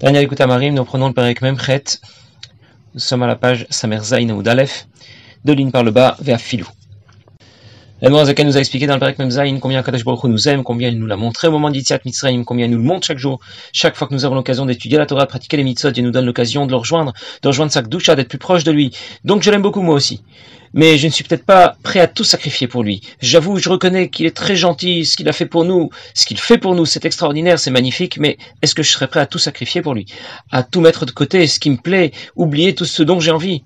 Daniel 0.00 0.30
Marim, 0.48 0.72
nous 0.72 0.84
prenons 0.86 1.08
le 1.08 1.12
Perek 1.12 1.42
Memchet. 1.42 1.84
Nous 2.94 3.00
sommes 3.00 3.22
à 3.22 3.26
la 3.26 3.36
page 3.36 3.66
Samer 3.68 3.98
Zain 4.02 4.30
ou 4.30 4.42
Dalef, 4.42 4.88
deux 5.44 5.52
lignes 5.52 5.70
par 5.70 5.84
le 5.84 5.90
bas, 5.90 6.16
vers 6.20 6.40
Filou. 6.40 6.66
Zaken 8.02 8.46
nous 8.46 8.56
a 8.56 8.60
expliqué 8.60 8.86
dans 8.86 8.94
le 8.94 9.00
Perek 9.00 9.18
Memzain 9.18 9.58
combien 9.58 9.82
Kadosh 9.82 10.02
Baruch 10.02 10.24
nous 10.24 10.48
aime, 10.48 10.62
combien 10.62 10.88
il 10.88 10.98
nous 10.98 11.06
l'a 11.06 11.18
montré 11.18 11.48
au 11.48 11.50
moment 11.50 11.68
d'Itziat 11.68 11.98
Mitzrayim, 12.06 12.44
combien 12.44 12.64
il 12.64 12.70
nous 12.70 12.78
le 12.78 12.82
montre 12.82 13.06
chaque 13.06 13.18
jour. 13.18 13.40
Chaque 13.74 13.94
fois 13.94 14.08
que 14.08 14.14
nous 14.14 14.24
avons 14.24 14.36
l'occasion 14.36 14.64
d'étudier 14.64 14.96
la 14.96 15.04
Torah, 15.04 15.24
de 15.24 15.28
pratiquer 15.28 15.58
les 15.58 15.64
mitzvot, 15.64 15.90
il 15.90 16.02
nous 16.02 16.10
donne 16.10 16.24
l'occasion 16.24 16.64
de 16.64 16.70
le 16.70 16.78
rejoindre, 16.78 17.12
de 17.42 17.48
rejoindre 17.48 17.70
sa 17.70 17.82
d'être 17.82 18.28
plus 18.28 18.38
proche 18.38 18.64
de 18.64 18.72
lui. 18.72 18.96
Donc 19.24 19.42
je 19.42 19.50
l'aime 19.50 19.60
beaucoup 19.60 19.82
moi 19.82 19.96
aussi 19.96 20.22
mais 20.72 20.98
je 20.98 21.06
ne 21.06 21.12
suis 21.12 21.24
peut-être 21.24 21.44
pas 21.44 21.76
prêt 21.82 22.00
à 22.00 22.06
tout 22.06 22.24
sacrifier 22.24 22.66
pour 22.66 22.82
lui. 22.82 23.00
J'avoue, 23.20 23.58
je 23.58 23.68
reconnais 23.68 24.08
qu'il 24.08 24.26
est 24.26 24.36
très 24.36 24.56
gentil, 24.56 25.04
ce 25.04 25.16
qu'il 25.16 25.28
a 25.28 25.32
fait 25.32 25.46
pour 25.46 25.64
nous, 25.64 25.90
ce 26.14 26.26
qu'il 26.26 26.38
fait 26.38 26.58
pour 26.58 26.74
nous, 26.74 26.86
c'est 26.86 27.04
extraordinaire, 27.04 27.58
c'est 27.58 27.70
magnifique, 27.70 28.18
mais 28.18 28.38
est-ce 28.62 28.74
que 28.74 28.82
je 28.82 28.90
serais 28.90 29.08
prêt 29.08 29.20
à 29.20 29.26
tout 29.26 29.38
sacrifier 29.38 29.82
pour 29.82 29.94
lui? 29.94 30.06
À 30.50 30.62
tout 30.62 30.80
mettre 30.80 31.06
de 31.06 31.10
côté, 31.10 31.46
ce 31.46 31.60
qui 31.60 31.70
me 31.70 31.76
plaît, 31.76 32.12
oublier 32.36 32.74
tout 32.74 32.84
ce 32.84 33.02
dont 33.02 33.20
j'ai 33.20 33.30
envie? 33.30 33.62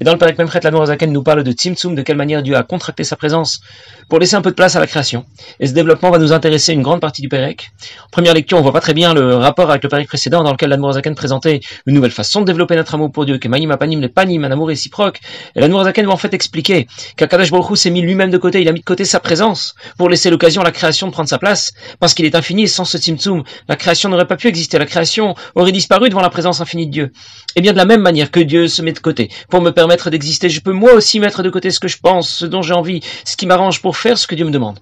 Et 0.00 0.04
dans 0.04 0.12
le 0.12 0.18
Perek 0.18 0.38
Memchet, 0.38 0.60
la 0.62 0.86
Zaken 0.86 1.12
nous 1.12 1.22
parle 1.22 1.42
de 1.42 1.52
Tzimtzum, 1.52 1.94
de 1.94 2.02
quelle 2.02 2.16
manière 2.16 2.42
Dieu 2.42 2.56
a 2.56 2.62
contracté 2.62 3.02
sa 3.02 3.16
présence 3.16 3.60
pour 4.08 4.18
laisser 4.18 4.36
un 4.36 4.42
peu 4.42 4.50
de 4.50 4.54
place 4.54 4.76
à 4.76 4.80
la 4.80 4.86
création. 4.86 5.24
Et 5.58 5.66
ce 5.66 5.72
développement 5.72 6.10
va 6.10 6.18
nous 6.18 6.32
intéresser 6.32 6.72
une 6.72 6.82
grande 6.82 7.00
partie 7.00 7.20
du 7.20 7.28
Perek. 7.28 7.72
En 8.06 8.10
première 8.10 8.32
lecture, 8.32 8.58
on 8.58 8.62
voit 8.62 8.72
pas 8.72 8.80
très 8.80 8.94
bien 8.94 9.12
le 9.12 9.34
rapport 9.34 9.70
avec 9.70 9.82
le 9.82 9.88
Perek 9.88 10.06
précédent 10.06 10.44
dans 10.44 10.52
lequel 10.52 10.70
la 10.70 10.92
Zaken 10.92 11.14
présentait 11.16 11.60
une 11.86 11.94
nouvelle 11.94 12.12
façon 12.12 12.40
de 12.42 12.46
développer 12.46 12.76
notre 12.76 12.94
amour 12.94 13.10
pour 13.10 13.26
Dieu, 13.26 13.38
que 13.38 13.48
Maïm 13.48 13.70
Apanim, 13.72 14.00
les 14.00 14.08
Panim, 14.08 14.44
un 14.44 14.52
amour 14.52 14.68
réciproque. 14.68 15.20
Et 15.56 15.60
la 15.60 15.68
Zaken 15.68 16.06
va 16.06 16.12
en 16.12 16.16
fait 16.16 16.32
expliquer 16.32 16.86
qu'Akadash 17.16 17.50
Baruch 17.50 17.76
s'est 17.76 17.90
mis 17.90 18.00
lui-même 18.00 18.30
de 18.30 18.38
côté, 18.38 18.60
il 18.60 18.68
a 18.68 18.72
mis 18.72 18.80
de 18.80 18.84
côté 18.84 19.04
sa 19.04 19.18
présence 19.18 19.74
pour 19.96 20.08
laisser 20.08 20.30
l'occasion 20.30 20.62
à 20.62 20.64
la 20.64 20.72
création 20.72 21.08
de 21.08 21.12
prendre 21.12 21.28
sa 21.28 21.38
place, 21.38 21.72
parce 21.98 22.14
qu'il 22.14 22.24
est 22.24 22.36
infini 22.36 22.62
et 22.62 22.66
sans 22.68 22.84
ce 22.84 22.98
Tzimtzum, 22.98 23.42
la 23.68 23.76
création 23.76 24.08
n'aurait 24.08 24.26
pas 24.26 24.36
pu 24.36 24.46
exister, 24.46 24.78
la 24.78 24.86
création 24.86 25.34
aurait 25.56 25.72
disparu 25.72 26.08
devant 26.08 26.22
la 26.22 26.30
présence 26.30 26.60
infinie 26.60 26.86
de 26.86 26.92
Dieu. 26.92 27.12
Et 27.56 27.60
bien 27.60 27.72
de 27.72 27.78
la 27.78 27.84
même 27.84 28.00
manière 28.00 28.30
que 28.30 28.40
Dieu 28.40 28.68
se 28.68 28.82
met 28.82 28.92
de 28.92 28.98
côté 29.00 29.28
pour 29.48 29.60
me 29.60 29.70
permettre 29.70 29.87
d'exister, 30.10 30.48
je 30.48 30.60
peux 30.60 30.72
moi 30.72 30.92
aussi 30.92 31.20
mettre 31.20 31.42
de 31.42 31.50
côté 31.50 31.70
ce 31.70 31.80
que 31.80 31.88
je 31.88 31.98
pense, 31.98 32.28
ce 32.28 32.46
dont 32.46 32.62
j'ai 32.62 32.74
envie, 32.74 33.00
ce 33.24 33.36
qui 33.36 33.46
m'arrange 33.46 33.80
pour 33.80 33.96
faire 33.96 34.18
ce 34.18 34.26
que 34.26 34.34
Dieu 34.34 34.44
me 34.44 34.50
demande. 34.50 34.78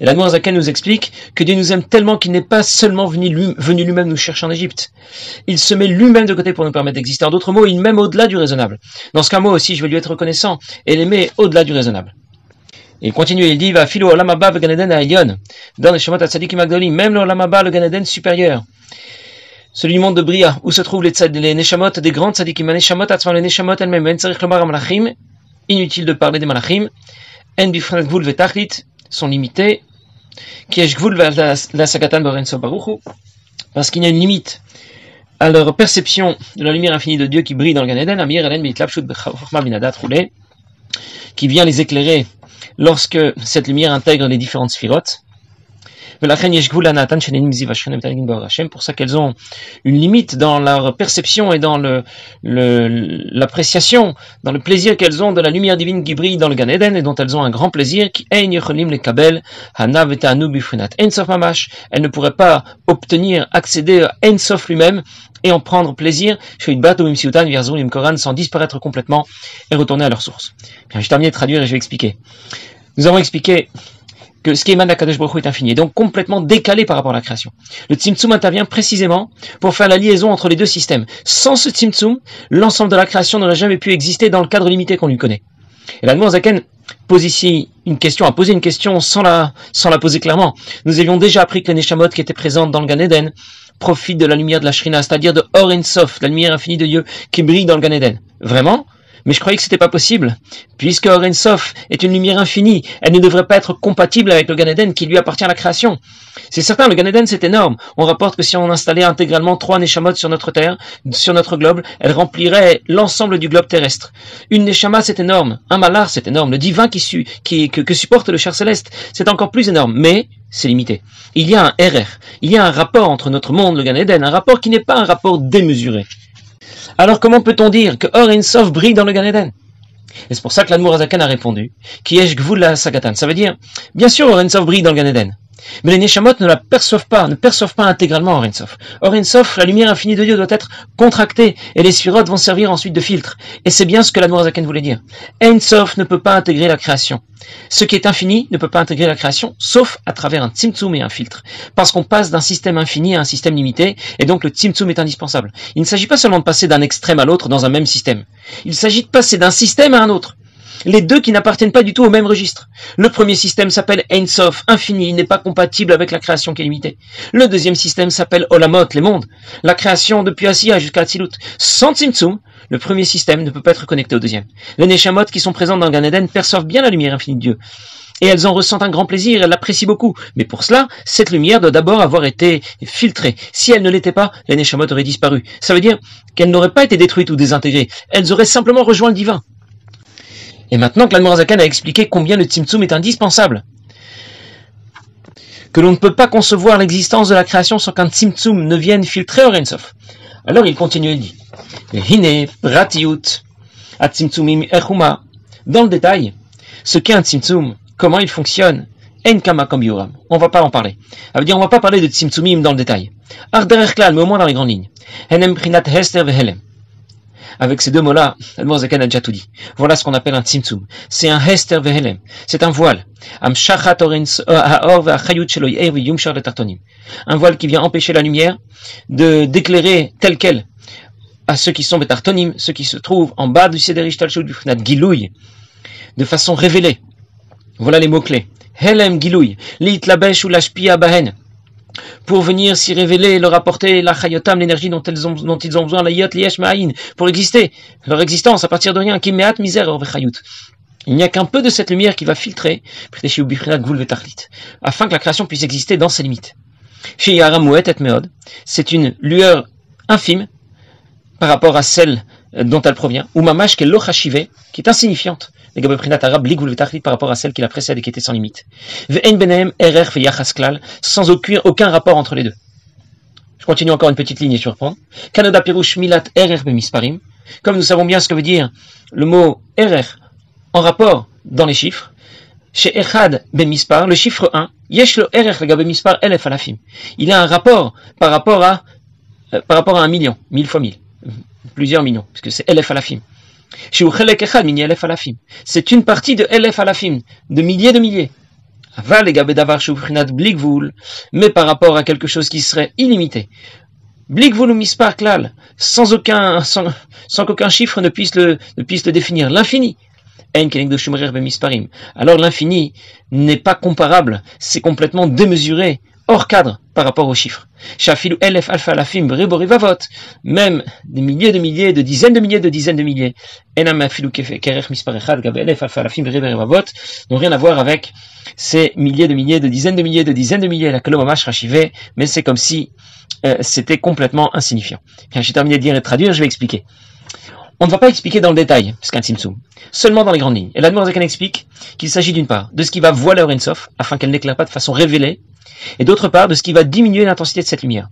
Et 0.00 0.04
la 0.04 0.28
Zaken 0.28 0.54
nous 0.54 0.68
explique 0.68 1.12
que 1.34 1.44
Dieu 1.44 1.54
nous 1.54 1.72
aime 1.72 1.84
tellement 1.84 2.16
qu'il 2.16 2.32
n'est 2.32 2.42
pas 2.42 2.62
seulement 2.62 3.06
venu, 3.06 3.28
lui-même 3.28 4.08
nous 4.08 4.16
chercher 4.16 4.46
en 4.46 4.50
Égypte. 4.50 4.92
Il 5.46 5.58
se 5.58 5.74
met 5.74 5.86
lui-même 5.86 6.26
de 6.26 6.34
côté 6.34 6.52
pour 6.52 6.64
nous 6.64 6.72
permettre 6.72 6.96
d'exister. 6.96 7.24
En 7.24 7.30
d'autres 7.30 7.52
mots, 7.52 7.66
il 7.66 7.80
m'aime 7.80 7.98
au-delà 7.98 8.26
du 8.26 8.36
raisonnable. 8.36 8.78
Dans 9.14 9.22
ce 9.22 9.30
cas, 9.30 9.40
moi 9.40 9.52
aussi, 9.52 9.76
je 9.76 9.82
vais 9.82 9.88
lui 9.88 9.96
être 9.96 10.10
reconnaissant 10.10 10.58
et 10.86 10.96
l'aimer 10.96 11.30
au-delà 11.36 11.64
du 11.64 11.72
raisonnable. 11.72 12.14
Il 13.00 13.12
continue, 13.12 13.46
il 13.46 13.58
dit, 13.58 13.72
va 13.72 13.86
filo 13.86 14.10
olamaba 14.10 14.50
le 14.50 14.60
Ganeden. 14.60 15.38
Dans 15.78 15.92
les 15.92 15.98
Shemot 15.98 16.18
Magdoli, 16.54 16.90
même 16.90 17.14
l'olamaba 17.14 17.62
le 17.62 17.70
Ganeden 17.70 18.04
supérieur 18.04 18.62
celui 19.72 19.94
du 19.94 20.00
monde 20.00 20.16
de 20.16 20.22
Bria, 20.22 20.58
où 20.62 20.70
se 20.70 20.82
trouvent 20.82 21.02
les, 21.02 21.12
les 21.32 21.54
Neshamot 21.54 21.90
des 21.90 22.10
grandes 22.10 22.34
tzadikim, 22.34 22.66
les 22.68 22.74
Neshamot, 22.74 23.06
les 23.06 23.40
Neshamot 23.40 23.76
elles-mêmes, 23.80 24.06
en 24.06 24.18
tzarich 24.18 24.40
lomar 24.40 24.66
malachim, 24.66 25.14
inutile 25.68 26.04
de 26.04 26.12
parler 26.12 26.38
des 26.38 26.46
malachim, 26.46 26.88
en 27.58 27.68
bifrat 27.68 28.02
gvul 28.02 28.22
vetachlit, 28.22 28.84
sont 29.08 29.28
limités, 29.28 29.82
qui 30.70 30.80
est 30.80 30.94
gvul 30.94 31.14
la 31.14 31.86
sagatan 31.86 32.20
borenso 32.20 32.58
baruchu, 32.58 33.00
parce 33.74 33.90
qu'il 33.90 34.02
y 34.02 34.06
a 34.06 34.10
une 34.10 34.20
limite 34.20 34.60
à 35.40 35.50
leur 35.50 35.74
perception 35.74 36.36
de 36.56 36.64
la 36.64 36.72
lumière 36.72 36.92
infinie 36.92 37.16
de 37.16 37.26
Dieu 37.26 37.42
qui 37.42 37.54
brille 37.54 37.74
dans 37.74 37.82
le 37.82 37.88
Gan 37.88 37.96
Eden, 37.96 38.20
amir 38.20 38.44
elen 38.44 38.62
mitlapshut 38.62 39.04
binadat 39.64 39.92
roulé, 40.00 40.32
qui 41.34 41.48
vient 41.48 41.64
les 41.64 41.80
éclairer 41.80 42.26
lorsque 42.78 43.18
cette 43.42 43.66
lumière 43.66 43.92
intègre 43.92 44.28
les 44.28 44.38
différentes 44.38 44.70
sphirotes, 44.70 45.22
pour 48.68 48.82
ça 48.82 48.92
qu'elles 48.92 49.16
ont 49.16 49.34
une 49.84 49.96
limite 49.96 50.36
dans 50.36 50.60
leur 50.60 50.96
perception 50.96 51.52
et 51.52 51.58
dans 51.58 51.78
l'appréciation, 52.42 54.14
dans 54.44 54.52
le 54.52 54.60
plaisir 54.60 54.96
qu'elles 54.96 55.22
ont 55.22 55.32
de 55.32 55.40
la 55.40 55.50
lumière 55.50 55.76
divine 55.76 56.04
qui 56.04 56.14
brille 56.14 56.36
dans 56.36 56.48
le 56.48 56.54
Gan 56.54 56.68
Eden 56.68 56.94
et 56.96 57.02
dont 57.02 57.16
elles 57.16 57.36
ont 57.36 57.42
un 57.42 57.50
grand 57.50 57.70
plaisir. 57.70 58.08
Elles 58.30 58.48
ne 58.48 58.60
pourraient 62.08 62.36
pas 62.36 62.64
obtenir, 62.86 63.48
accéder 63.52 64.02
à 64.02 64.14
Ensof 64.24 64.68
lui-même 64.68 65.02
et 65.42 65.50
en 65.50 65.58
prendre 65.58 65.94
plaisir, 65.94 66.38
sans 68.16 68.32
disparaître 68.32 68.78
complètement 68.78 69.26
et 69.70 69.74
retourner 69.74 70.04
à 70.04 70.08
leur 70.08 70.22
source. 70.22 70.54
Bien, 70.88 71.00
je 71.00 71.08
termine 71.08 71.28
de 71.30 71.34
traduire 71.34 71.62
et 71.62 71.66
je 71.66 71.72
vais 71.72 71.76
expliquer. 71.76 72.16
Nous 72.96 73.06
avons 73.06 73.18
expliqué 73.18 73.68
que 74.42 74.54
ce 74.54 74.64
qui 74.64 74.72
émane 74.72 74.88
d'Akadosh 74.88 75.18
Baruch 75.18 75.36
est 75.36 75.46
infini, 75.46 75.70
et 75.70 75.74
donc 75.74 75.94
complètement 75.94 76.40
décalé 76.40 76.84
par 76.84 76.96
rapport 76.96 77.12
à 77.12 77.14
la 77.14 77.20
création. 77.20 77.50
Le 77.88 77.96
Tzimtzum 77.96 78.32
intervient 78.32 78.64
précisément 78.64 79.30
pour 79.60 79.74
faire 79.74 79.88
la 79.88 79.96
liaison 79.96 80.30
entre 80.30 80.48
les 80.48 80.56
deux 80.56 80.66
systèmes. 80.66 81.06
Sans 81.24 81.56
ce 81.56 81.70
Tzimtzum, 81.70 82.18
l'ensemble 82.50 82.90
de 82.90 82.96
la 82.96 83.06
création 83.06 83.38
n'aurait 83.38 83.54
jamais 83.54 83.78
pu 83.78 83.92
exister 83.92 84.30
dans 84.30 84.40
le 84.40 84.48
cadre 84.48 84.68
limité 84.68 84.96
qu'on 84.96 85.06
lui 85.06 85.18
connaît. 85.18 85.42
Et 86.02 86.06
la 86.06 86.30
Zaken 86.30 86.62
pose 87.08 87.24
ici 87.24 87.68
une 87.86 87.98
question, 87.98 88.26
a 88.26 88.32
posé 88.32 88.52
une 88.52 88.60
question 88.60 89.00
sans 89.00 89.22
la, 89.22 89.52
sans 89.72 89.90
poser 89.98 90.20
clairement. 90.20 90.54
Nous 90.84 91.00
avions 91.00 91.16
déjà 91.16 91.42
appris 91.42 91.62
que 91.62 91.68
les 91.68 91.74
Neshamot 91.74 92.08
qui 92.08 92.20
étaient 92.20 92.32
présentes 92.32 92.70
dans 92.70 92.80
le 92.80 92.86
Gan 92.86 92.98
Eden 92.98 93.32
profitent 93.78 94.18
de 94.18 94.26
la 94.26 94.36
lumière 94.36 94.60
de 94.60 94.64
la 94.64 94.72
Shrina, 94.72 95.02
c'est-à-dire 95.02 95.32
de 95.32 95.42
Or 95.54 95.72
Sof, 95.82 96.18
la 96.22 96.28
lumière 96.28 96.52
infinie 96.52 96.76
de 96.76 96.86
Dieu 96.86 97.04
qui 97.30 97.42
brille 97.42 97.66
dans 97.66 97.74
le 97.74 97.80
Gan 97.80 97.90
Eden. 97.90 98.20
Vraiment? 98.40 98.86
Mais 99.24 99.32
je 99.32 99.40
croyais 99.40 99.56
que 99.56 99.62
c'était 99.62 99.78
pas 99.78 99.88
possible. 99.88 100.36
Puisque 100.78 101.08
Sof 101.32 101.74
est 101.90 102.02
une 102.02 102.12
lumière 102.12 102.38
infinie, 102.38 102.82
elle 103.00 103.12
ne 103.12 103.20
devrait 103.20 103.46
pas 103.46 103.56
être 103.56 103.72
compatible 103.72 104.32
avec 104.32 104.48
le 104.48 104.54
Gan 104.54 104.92
qui 104.92 105.06
lui 105.06 105.18
appartient 105.18 105.44
à 105.44 105.48
la 105.48 105.54
création. 105.54 105.98
C'est 106.50 106.62
certain, 106.62 106.88
le 106.88 106.94
Gan 106.94 107.22
c'est 107.26 107.44
énorme. 107.44 107.76
On 107.96 108.04
rapporte 108.04 108.36
que 108.36 108.42
si 108.42 108.56
on 108.56 108.70
installait 108.70 109.04
intégralement 109.04 109.56
trois 109.56 109.78
Neshamot 109.78 110.14
sur 110.14 110.28
notre 110.28 110.50
terre, 110.50 110.76
sur 111.10 111.34
notre 111.34 111.56
globe, 111.56 111.82
elle 112.00 112.12
remplirait 112.12 112.82
l'ensemble 112.88 113.38
du 113.38 113.48
globe 113.48 113.68
terrestre. 113.68 114.12
Une 114.50 114.64
Neshama, 114.64 115.02
c'est 115.02 115.20
énorme. 115.20 115.58
Un 115.70 115.78
Malar, 115.78 116.10
c'est 116.10 116.26
énorme. 116.26 116.50
Le 116.50 116.58
divin 116.58 116.88
qui, 116.88 117.68
que, 117.68 117.94
supporte 117.94 118.28
le 118.28 118.38
cher 118.38 118.54
céleste, 118.54 118.90
c'est 119.12 119.28
encore 119.28 119.50
plus 119.50 119.68
énorme. 119.68 119.92
Mais, 119.94 120.28
c'est 120.50 120.68
limité. 120.68 121.02
Il 121.34 121.48
y 121.48 121.54
a 121.54 121.66
un 121.66 121.70
RR. 121.80 122.06
Il 122.42 122.50
y 122.50 122.56
a 122.56 122.64
un 122.64 122.70
rapport 122.70 123.08
entre 123.08 123.30
notre 123.30 123.52
monde, 123.52 123.76
le 123.76 123.82
Gan 123.82 123.94
un 123.94 124.30
rapport 124.30 124.60
qui 124.60 124.70
n'est 124.70 124.80
pas 124.80 124.96
un 124.96 125.04
rapport 125.04 125.38
démesuré. 125.38 126.04
Alors 126.98 127.20
comment 127.20 127.40
peut-on 127.40 127.68
dire 127.68 127.98
que 127.98 128.06
Or 128.12 128.30
brille 128.72 128.94
dans 128.94 129.04
le 129.04 129.12
Gan 129.12 129.24
Eden? 129.24 129.52
Et 130.30 130.34
c'est 130.34 130.42
pour 130.42 130.52
ça 130.52 130.64
que 130.64 130.70
l'Admour 130.70 130.94
Azakan 130.94 131.20
a 131.20 131.26
répondu, 131.26 131.72
qui 132.04 132.18
est 132.18 132.26
la 132.54 132.76
Sagatan. 132.76 133.14
Ça 133.14 133.26
veut 133.26 133.34
dire, 133.34 133.56
bien 133.94 134.08
sûr 134.08 134.28
Or 134.28 134.38
brille 134.64 134.82
dans 134.82 134.90
le 134.90 134.96
Gan 134.96 135.06
Eden, 135.06 135.36
mais 135.84 135.92
les 135.92 135.98
Neshamot 135.98 136.34
ne 136.40 136.46
la 136.46 136.56
perçoivent 136.56 137.06
pas, 137.06 137.28
ne 137.28 137.34
perçoivent 137.34 137.74
pas 137.74 137.84
intégralement 137.84 138.36
Orensof. 138.36 138.76
Orensof, 139.00 139.56
la 139.56 139.64
lumière 139.64 139.90
infinie 139.90 140.16
de 140.16 140.24
Dieu 140.24 140.36
doit 140.36 140.46
être 140.48 140.68
contractée, 140.96 141.56
et 141.74 141.82
les 141.82 141.92
sphirotes 141.92 142.28
vont 142.28 142.36
servir 142.36 142.70
ensuite 142.70 142.92
de 142.92 143.00
filtre. 143.00 143.36
Et 143.64 143.70
c'est 143.70 143.84
bien 143.84 144.02
ce 144.02 144.12
que 144.12 144.20
la 144.20 144.28
Zaken 144.28 144.64
voulait 144.64 144.80
dire. 144.80 145.00
Ensof 145.42 145.96
ne 145.96 146.04
peut 146.04 146.20
pas 146.20 146.36
intégrer 146.36 146.68
la 146.68 146.76
création. 146.76 147.20
Ce 147.68 147.84
qui 147.84 147.96
est 147.96 148.06
infini 148.06 148.48
ne 148.50 148.58
peut 148.58 148.68
pas 148.68 148.80
intégrer 148.80 149.06
la 149.06 149.16
création, 149.16 149.54
sauf 149.58 149.98
à 150.06 150.12
travers 150.12 150.42
un 150.42 150.48
tzimtzum 150.48 150.94
et 150.94 151.02
un 151.02 151.08
filtre. 151.08 151.42
Parce 151.74 151.92
qu'on 151.92 152.04
passe 152.04 152.30
d'un 152.30 152.40
système 152.40 152.78
infini 152.78 153.16
à 153.16 153.20
un 153.20 153.24
système 153.24 153.56
limité, 153.56 153.96
et 154.18 154.24
donc 154.24 154.44
le 154.44 154.50
tzimtzum 154.50 154.90
est 154.90 154.98
indispensable. 154.98 155.52
Il 155.74 155.82
ne 155.82 155.86
s'agit 155.86 156.06
pas 156.06 156.16
seulement 156.16 156.38
de 156.38 156.44
passer 156.44 156.68
d'un 156.68 156.80
extrême 156.80 157.18
à 157.18 157.24
l'autre 157.24 157.48
dans 157.48 157.64
un 157.64 157.68
même 157.68 157.86
système. 157.86 158.24
Il 158.64 158.74
s'agit 158.74 159.02
de 159.02 159.08
passer 159.08 159.38
d'un 159.38 159.50
système 159.50 159.94
à 159.94 160.02
un 160.02 160.08
autre 160.08 160.36
les 160.84 161.02
deux 161.02 161.20
qui 161.20 161.32
n'appartiennent 161.32 161.72
pas 161.72 161.82
du 161.82 161.94
tout 161.94 162.04
au 162.04 162.10
même 162.10 162.26
registre. 162.26 162.68
Le 162.96 163.08
premier 163.08 163.34
système 163.34 163.70
s'appelle 163.70 164.04
Sof, 164.26 164.64
infini, 164.68 165.08
il 165.08 165.14
n'est 165.14 165.24
pas 165.24 165.38
compatible 165.38 165.92
avec 165.92 166.10
la 166.10 166.18
création 166.18 166.54
qui 166.54 166.62
est 166.62 166.64
limitée. 166.64 166.98
Le 167.32 167.48
deuxième 167.48 167.74
système 167.74 168.10
s'appelle 168.10 168.46
Olamot, 168.50 168.86
les 168.94 169.00
mondes, 169.00 169.26
la 169.62 169.74
création 169.74 170.22
depuis 170.22 170.46
Asiya 170.46 170.78
jusqu'à 170.78 171.02
Atzilut. 171.02 171.30
Sans 171.58 171.94
Tzimtzum, 171.94 172.38
le 172.70 172.78
premier 172.78 173.04
système 173.04 173.42
ne 173.42 173.50
peut 173.50 173.62
pas 173.62 173.72
être 173.72 173.86
connecté 173.86 174.16
au 174.16 174.18
deuxième. 174.18 174.44
Les 174.78 174.86
Neshamot 174.86 175.24
qui 175.26 175.40
sont 175.40 175.52
présentes 175.52 175.80
dans 175.80 175.90
Gan 175.90 176.02
Eden 176.02 176.28
perçoivent 176.28 176.66
bien 176.66 176.82
la 176.82 176.90
lumière 176.90 177.14
infinie 177.14 177.36
de 177.36 177.40
Dieu. 177.40 177.58
Et 178.20 178.26
elles 178.26 178.46
en 178.46 178.54
ressentent 178.54 178.82
un 178.82 178.88
grand 178.88 179.04
plaisir, 179.04 179.42
elles 179.42 179.50
l'apprécient 179.50 179.88
beaucoup. 179.88 180.14
Mais 180.36 180.44
pour 180.44 180.62
cela, 180.62 180.86
cette 181.04 181.30
lumière 181.30 181.60
doit 181.60 181.72
d'abord 181.72 182.00
avoir 182.00 182.24
été 182.24 182.62
filtrée. 182.84 183.34
Si 183.52 183.72
elle 183.72 183.82
ne 183.82 183.90
l'était 183.90 184.12
pas, 184.12 184.30
les 184.48 184.54
Neshamot 184.54 184.90
auraient 184.92 185.02
disparu. 185.02 185.42
Ça 185.60 185.74
veut 185.74 185.80
dire 185.80 185.98
qu'elles 186.36 186.50
n'auraient 186.50 186.72
pas 186.72 186.84
été 186.84 186.96
détruites 186.96 187.30
ou 187.30 187.36
désintégrées. 187.36 187.88
Elles 188.10 188.32
auraient 188.32 188.44
simplement 188.44 188.84
rejoint 188.84 189.08
le 189.08 189.14
divin. 189.14 189.42
Et 190.72 190.78
maintenant 190.78 191.06
que 191.06 191.12
l'Admorazakan 191.12 191.58
a 191.58 191.64
expliqué 191.64 192.08
combien 192.08 192.36
le 192.36 192.44
Tzimtzum 192.44 192.82
est 192.82 192.94
indispensable, 192.94 193.62
que 195.70 195.82
l'on 195.82 195.90
ne 195.92 195.96
peut 195.96 196.14
pas 196.14 196.28
concevoir 196.28 196.78
l'existence 196.78 197.28
de 197.28 197.34
la 197.34 197.44
création 197.44 197.78
sans 197.78 197.92
qu'un 197.92 198.08
Tzimtzum 198.08 198.64
ne 198.64 198.74
vienne 198.74 199.04
filtrer 199.04 199.44
Orensof. 199.44 199.94
Alors 200.46 200.64
il 200.64 200.74
continue, 200.74 201.12
il 201.12 201.20
dit, 201.20 201.34
Hine 201.92 202.48
pratiut, 202.62 203.42
Tzimtzumim 204.02 204.62
echuma, 204.72 205.20
dans 205.66 205.82
le 205.82 205.90
détail, 205.90 206.32
ce 206.84 206.96
qu'est 206.98 207.12
un 207.12 207.22
Tzimtzum, 207.22 207.76
comment 207.98 208.18
il 208.18 208.28
fonctionne, 208.28 208.86
en 209.26 209.40
kama 209.40 209.68
yuram. 209.72 210.12
On 210.30 210.38
va 210.38 210.48
pas 210.48 210.62
en 210.62 210.70
parler. 210.70 210.96
Ça 211.34 211.38
veut 211.38 211.44
dire, 211.44 211.58
on 211.58 211.60
va 211.60 211.68
pas 211.68 211.80
parler 211.80 212.00
de 212.00 212.06
Tzimtzumim 212.06 212.62
dans 212.62 212.70
le 212.70 212.78
détail. 212.78 213.10
Arderech 213.52 213.94
mais 213.98 214.22
au 214.22 214.26
moins 214.26 214.38
dans 214.38 214.46
les 214.46 214.54
grandes 214.54 214.70
lignes. 214.70 214.88
Hester. 215.30 216.24
Avec 217.58 217.80
ces 217.82 217.90
deux 217.90 218.02
mots-là, 218.02 218.36
déjà 218.58 219.20
tout 219.20 219.32
dit. 219.32 219.48
Voilà 219.76 219.96
ce 219.96 220.04
qu'on 220.04 220.14
appelle 220.14 220.34
un 220.34 220.42
tzimtzum. 220.42 220.86
C'est 221.08 221.28
un 221.28 221.40
hester 221.40 221.80
vehelem. 221.80 222.18
C'est 222.46 222.62
un 222.62 222.70
voile. 222.70 223.04
Un 223.40 223.52
voile 227.36 227.56
qui 227.56 227.66
vient 227.66 227.80
empêcher 227.80 228.12
la 228.12 228.22
lumière 228.22 228.58
de 229.08 229.44
d'éclairer 229.44 230.12
tel 230.20 230.38
quel 230.38 230.66
à 231.46 231.56
ceux 231.56 231.72
qui 231.72 231.82
sont 231.82 231.98
betartonim, 231.98 232.54
ceux 232.56 232.72
qui 232.72 232.84
se 232.84 232.96
trouvent 232.96 233.34
en 233.36 233.48
bas 233.48 233.68
du 233.68 233.78
sederish 233.78 234.16
talshut 234.16 234.44
du 234.44 234.54
gilouy, 234.84 235.32
de 236.16 236.24
façon 236.24 236.54
révélée. 236.54 237.00
Voilà 237.78 237.98
les 237.98 238.08
mots-clés. 238.08 238.46
Helem 238.80 239.20
gilouy, 239.20 239.56
lit 239.80 240.00
labesh 240.06 240.44
ou 240.44 240.48
lashpia 240.48 240.96
bahen 240.96 241.34
pour 242.26 242.42
venir 242.42 242.76
s'y 242.76 242.94
révéler, 242.94 243.38
leur 243.38 243.54
apporter 243.54 244.02
la 244.02 244.14
chayotam, 244.14 244.58
l'énergie 244.58 244.88
dont, 244.88 245.02
ils 245.02 245.26
ont 245.26 245.82
besoin, 245.82 246.02
la 246.02 246.10
yot 246.10 246.28
liesh 246.32 246.58
pour 247.16 247.28
exister, 247.28 247.72
leur 248.06 248.20
existence 248.20 248.64
à 248.64 248.68
partir 248.68 248.94
de 248.94 248.98
rien, 249.00 249.18
qui 249.18 249.32
meat 249.32 249.58
misère 249.58 249.98
Il 251.06 251.16
n'y 251.16 251.22
a 251.22 251.28
qu'un 251.28 251.44
peu 251.44 251.62
de 251.62 251.70
cette 251.70 251.90
lumière 251.90 252.16
qui 252.16 252.24
va 252.24 252.34
filtrer, 252.34 252.82
afin 254.82 255.06
que 255.06 255.12
la 255.12 255.18
création 255.18 255.46
puisse 255.46 255.62
exister 255.62 255.96
dans 255.96 256.08
ses 256.08 256.22
limites. 256.22 256.54
C'est 258.64 258.92
une 258.92 259.14
lueur 259.20 259.66
infime 260.08 260.46
par 261.38 261.48
rapport 261.48 261.76
à 261.76 261.82
celle 261.82 262.24
dont 262.52 262.82
elle 262.82 262.94
provient, 262.94 263.26
ou 263.34 263.42
mamash 263.42 263.76
qui 263.76 263.84
est 263.84 264.88
insignifiante, 264.88 265.52
par 265.74 267.12
rapport 267.12 267.30
à 267.30 267.34
celle 267.34 267.52
qui 267.52 267.60
la 267.60 267.68
précède 267.68 267.98
et 267.98 268.02
qui 268.02 268.10
était 268.10 268.20
sans 268.20 268.32
limite. 268.32 268.66
Sans 271.02 271.30
aucun, 271.30 271.60
aucun 271.64 271.90
rapport 271.90 272.16
entre 272.16 272.34
les 272.34 272.44
deux. 272.44 272.54
Je 273.58 273.66
continue 273.66 273.92
encore 273.92 274.08
une 274.08 274.16
petite 274.16 274.40
ligne 274.40 274.52
et 274.52 274.58
surprendre. 274.58 274.96
Kanada 275.32 275.60
pirush 275.60 275.96
milat 275.96 276.24
misparim. 276.66 277.20
Comme 277.62 277.76
nous 277.76 277.82
savons 277.82 278.04
bien 278.04 278.18
ce 278.20 278.28
que 278.28 278.34
veut 278.34 278.42
dire 278.42 278.70
le 279.12 279.26
mot 279.26 279.60
erer 279.76 280.02
en 280.72 280.80
rapport 280.80 281.28
dans 281.44 281.66
les 281.66 281.74
chiffres. 281.74 282.12
Chez 282.72 282.98
Echad 282.98 283.44
bemispar, 283.52 284.06
le 284.06 284.14
chiffre 284.14 284.50
1, 284.54 284.70
yesh 284.88 285.18
lo 285.18 285.26
erer 285.32 285.84
mispar 285.84 286.18
elef 286.22 286.46
alafim. 286.46 286.76
Il 287.18 287.30
a 287.30 287.42
un 287.42 287.46
rapport 287.46 287.94
par 288.18 288.30
rapport 288.30 288.62
à, 288.64 288.82
euh, 289.52 289.60
par 289.60 289.76
rapport 289.76 289.98
à 289.98 290.02
un 290.02 290.08
million, 290.08 290.36
mille 290.50 290.66
fois 290.66 290.80
mille, 290.80 290.96
plusieurs 291.74 292.02
millions, 292.02 292.24
puisque 292.32 292.50
c'est 292.50 292.68
elef 292.68 292.90
alafim. 292.90 293.20
C'est 295.64 295.92
une 295.92 296.04
partie 296.04 296.36
de 296.36 296.46
Elef 296.50 296.78
Alafim, 296.78 297.18
de 297.50 297.62
milliers 297.62 297.92
de 297.92 297.98
milliers. 297.98 298.30
Mais 301.32 301.50
par 301.50 301.66
rapport 301.66 301.96
à 301.96 302.02
quelque 302.02 302.26
chose 302.26 302.48
qui 302.48 302.60
serait 302.60 302.92
illimité. 302.98 303.48
Sans 305.76 306.12
aucun, 306.12 306.62
sans, 306.62 306.84
sans 307.28 307.44
qu'aucun 307.46 307.68
chiffre 307.68 308.00
ne 308.00 308.08
puisse 308.08 308.34
le, 308.34 308.58
ne 308.76 308.82
puisse 308.82 309.06
le 309.06 309.12
définir. 309.12 309.50
L'infini. 309.50 309.96
Alors 312.14 312.36
l'infini 312.36 312.92
n'est 313.30 313.56
pas 313.56 313.74
comparable, 313.74 314.42
c'est 314.58 314.82
complètement 314.82 315.26
démesuré 315.26 316.00
hors 316.32 316.48
cadre 316.48 316.80
par 316.94 317.04
rapport 317.04 317.28
aux 317.28 317.34
chiffres. 317.34 317.68
Même 320.44 320.82
des 321.04 321.20
milliers 321.20 321.52
de 321.52 321.58
milliers, 321.58 321.92
de 321.92 322.02
dizaines 322.02 322.32
de 322.32 322.40
milliers, 322.40 322.60
de 322.60 322.68
dizaines 322.68 322.96
de 322.96 323.02
milliers. 323.02 323.34
N'ont 327.30 327.36
rien 327.36 327.52
à 327.52 327.56
voir 327.56 327.78
avec 327.78 328.12
ces 328.56 328.92
milliers 328.96 329.28
de 329.28 329.34
milliers, 329.34 329.60
de 329.60 329.68
dizaines 329.68 329.96
de 329.96 330.02
milliers, 330.02 330.24
de 330.24 330.32
dizaines 330.32 330.60
de 330.60 330.68
milliers. 330.68 330.90
La 330.90 331.00
mais 332.16 332.26
c'est 332.26 332.42
comme 332.42 332.56
si 332.56 332.92
euh, 333.44 333.56
c'était 333.60 333.98
complètement 333.98 334.54
insignifiant. 334.54 334.98
Quand 335.32 335.42
j'ai 335.42 335.52
terminé 335.52 335.76
de 335.76 335.82
dire 335.82 335.94
et 335.94 335.98
de 335.98 336.02
traduire, 336.02 336.32
je 336.32 336.40
vais 336.40 336.46
expliquer. 336.46 336.84
On 337.80 337.86
ne 337.86 337.90
va 337.90 337.98
pas 337.98 338.08
expliquer 338.08 338.40
dans 338.40 338.50
le 338.50 338.54
détail 338.54 338.94
ce 339.02 339.10
qu'un 339.10 339.20
Tzimtzum, 339.20 339.56
seulement 339.90 340.22
dans 340.22 340.30
les 340.30 340.38
grandes 340.38 340.56
lignes. 340.56 340.70
Et 340.76 340.80
la 340.80 340.92
Zakan 340.92 341.20
explique 341.20 341.66
qu'il 341.98 342.10
s'agit 342.10 342.32
d'une 342.32 342.46
part 342.46 342.70
de 342.72 342.84
ce 342.84 342.92
qui 342.92 343.00
va 343.00 343.10
voiler 343.10 343.58
Sof, 343.58 343.88
afin 343.98 344.18
qu'elle 344.18 344.30
n'éclaire 344.30 344.54
pas 344.54 344.64
de 344.64 344.70
façon 344.70 344.92
révélée 344.92 345.40
et 345.98 346.04
d'autre 346.04 346.28
part 346.28 346.48
de 346.48 346.54
ce 346.54 346.62
qui 346.62 346.72
va 346.72 346.84
diminuer 346.84 347.24
l'intensité 347.24 347.62
de 347.62 347.66
cette 347.66 347.82
lumière. 347.82 348.08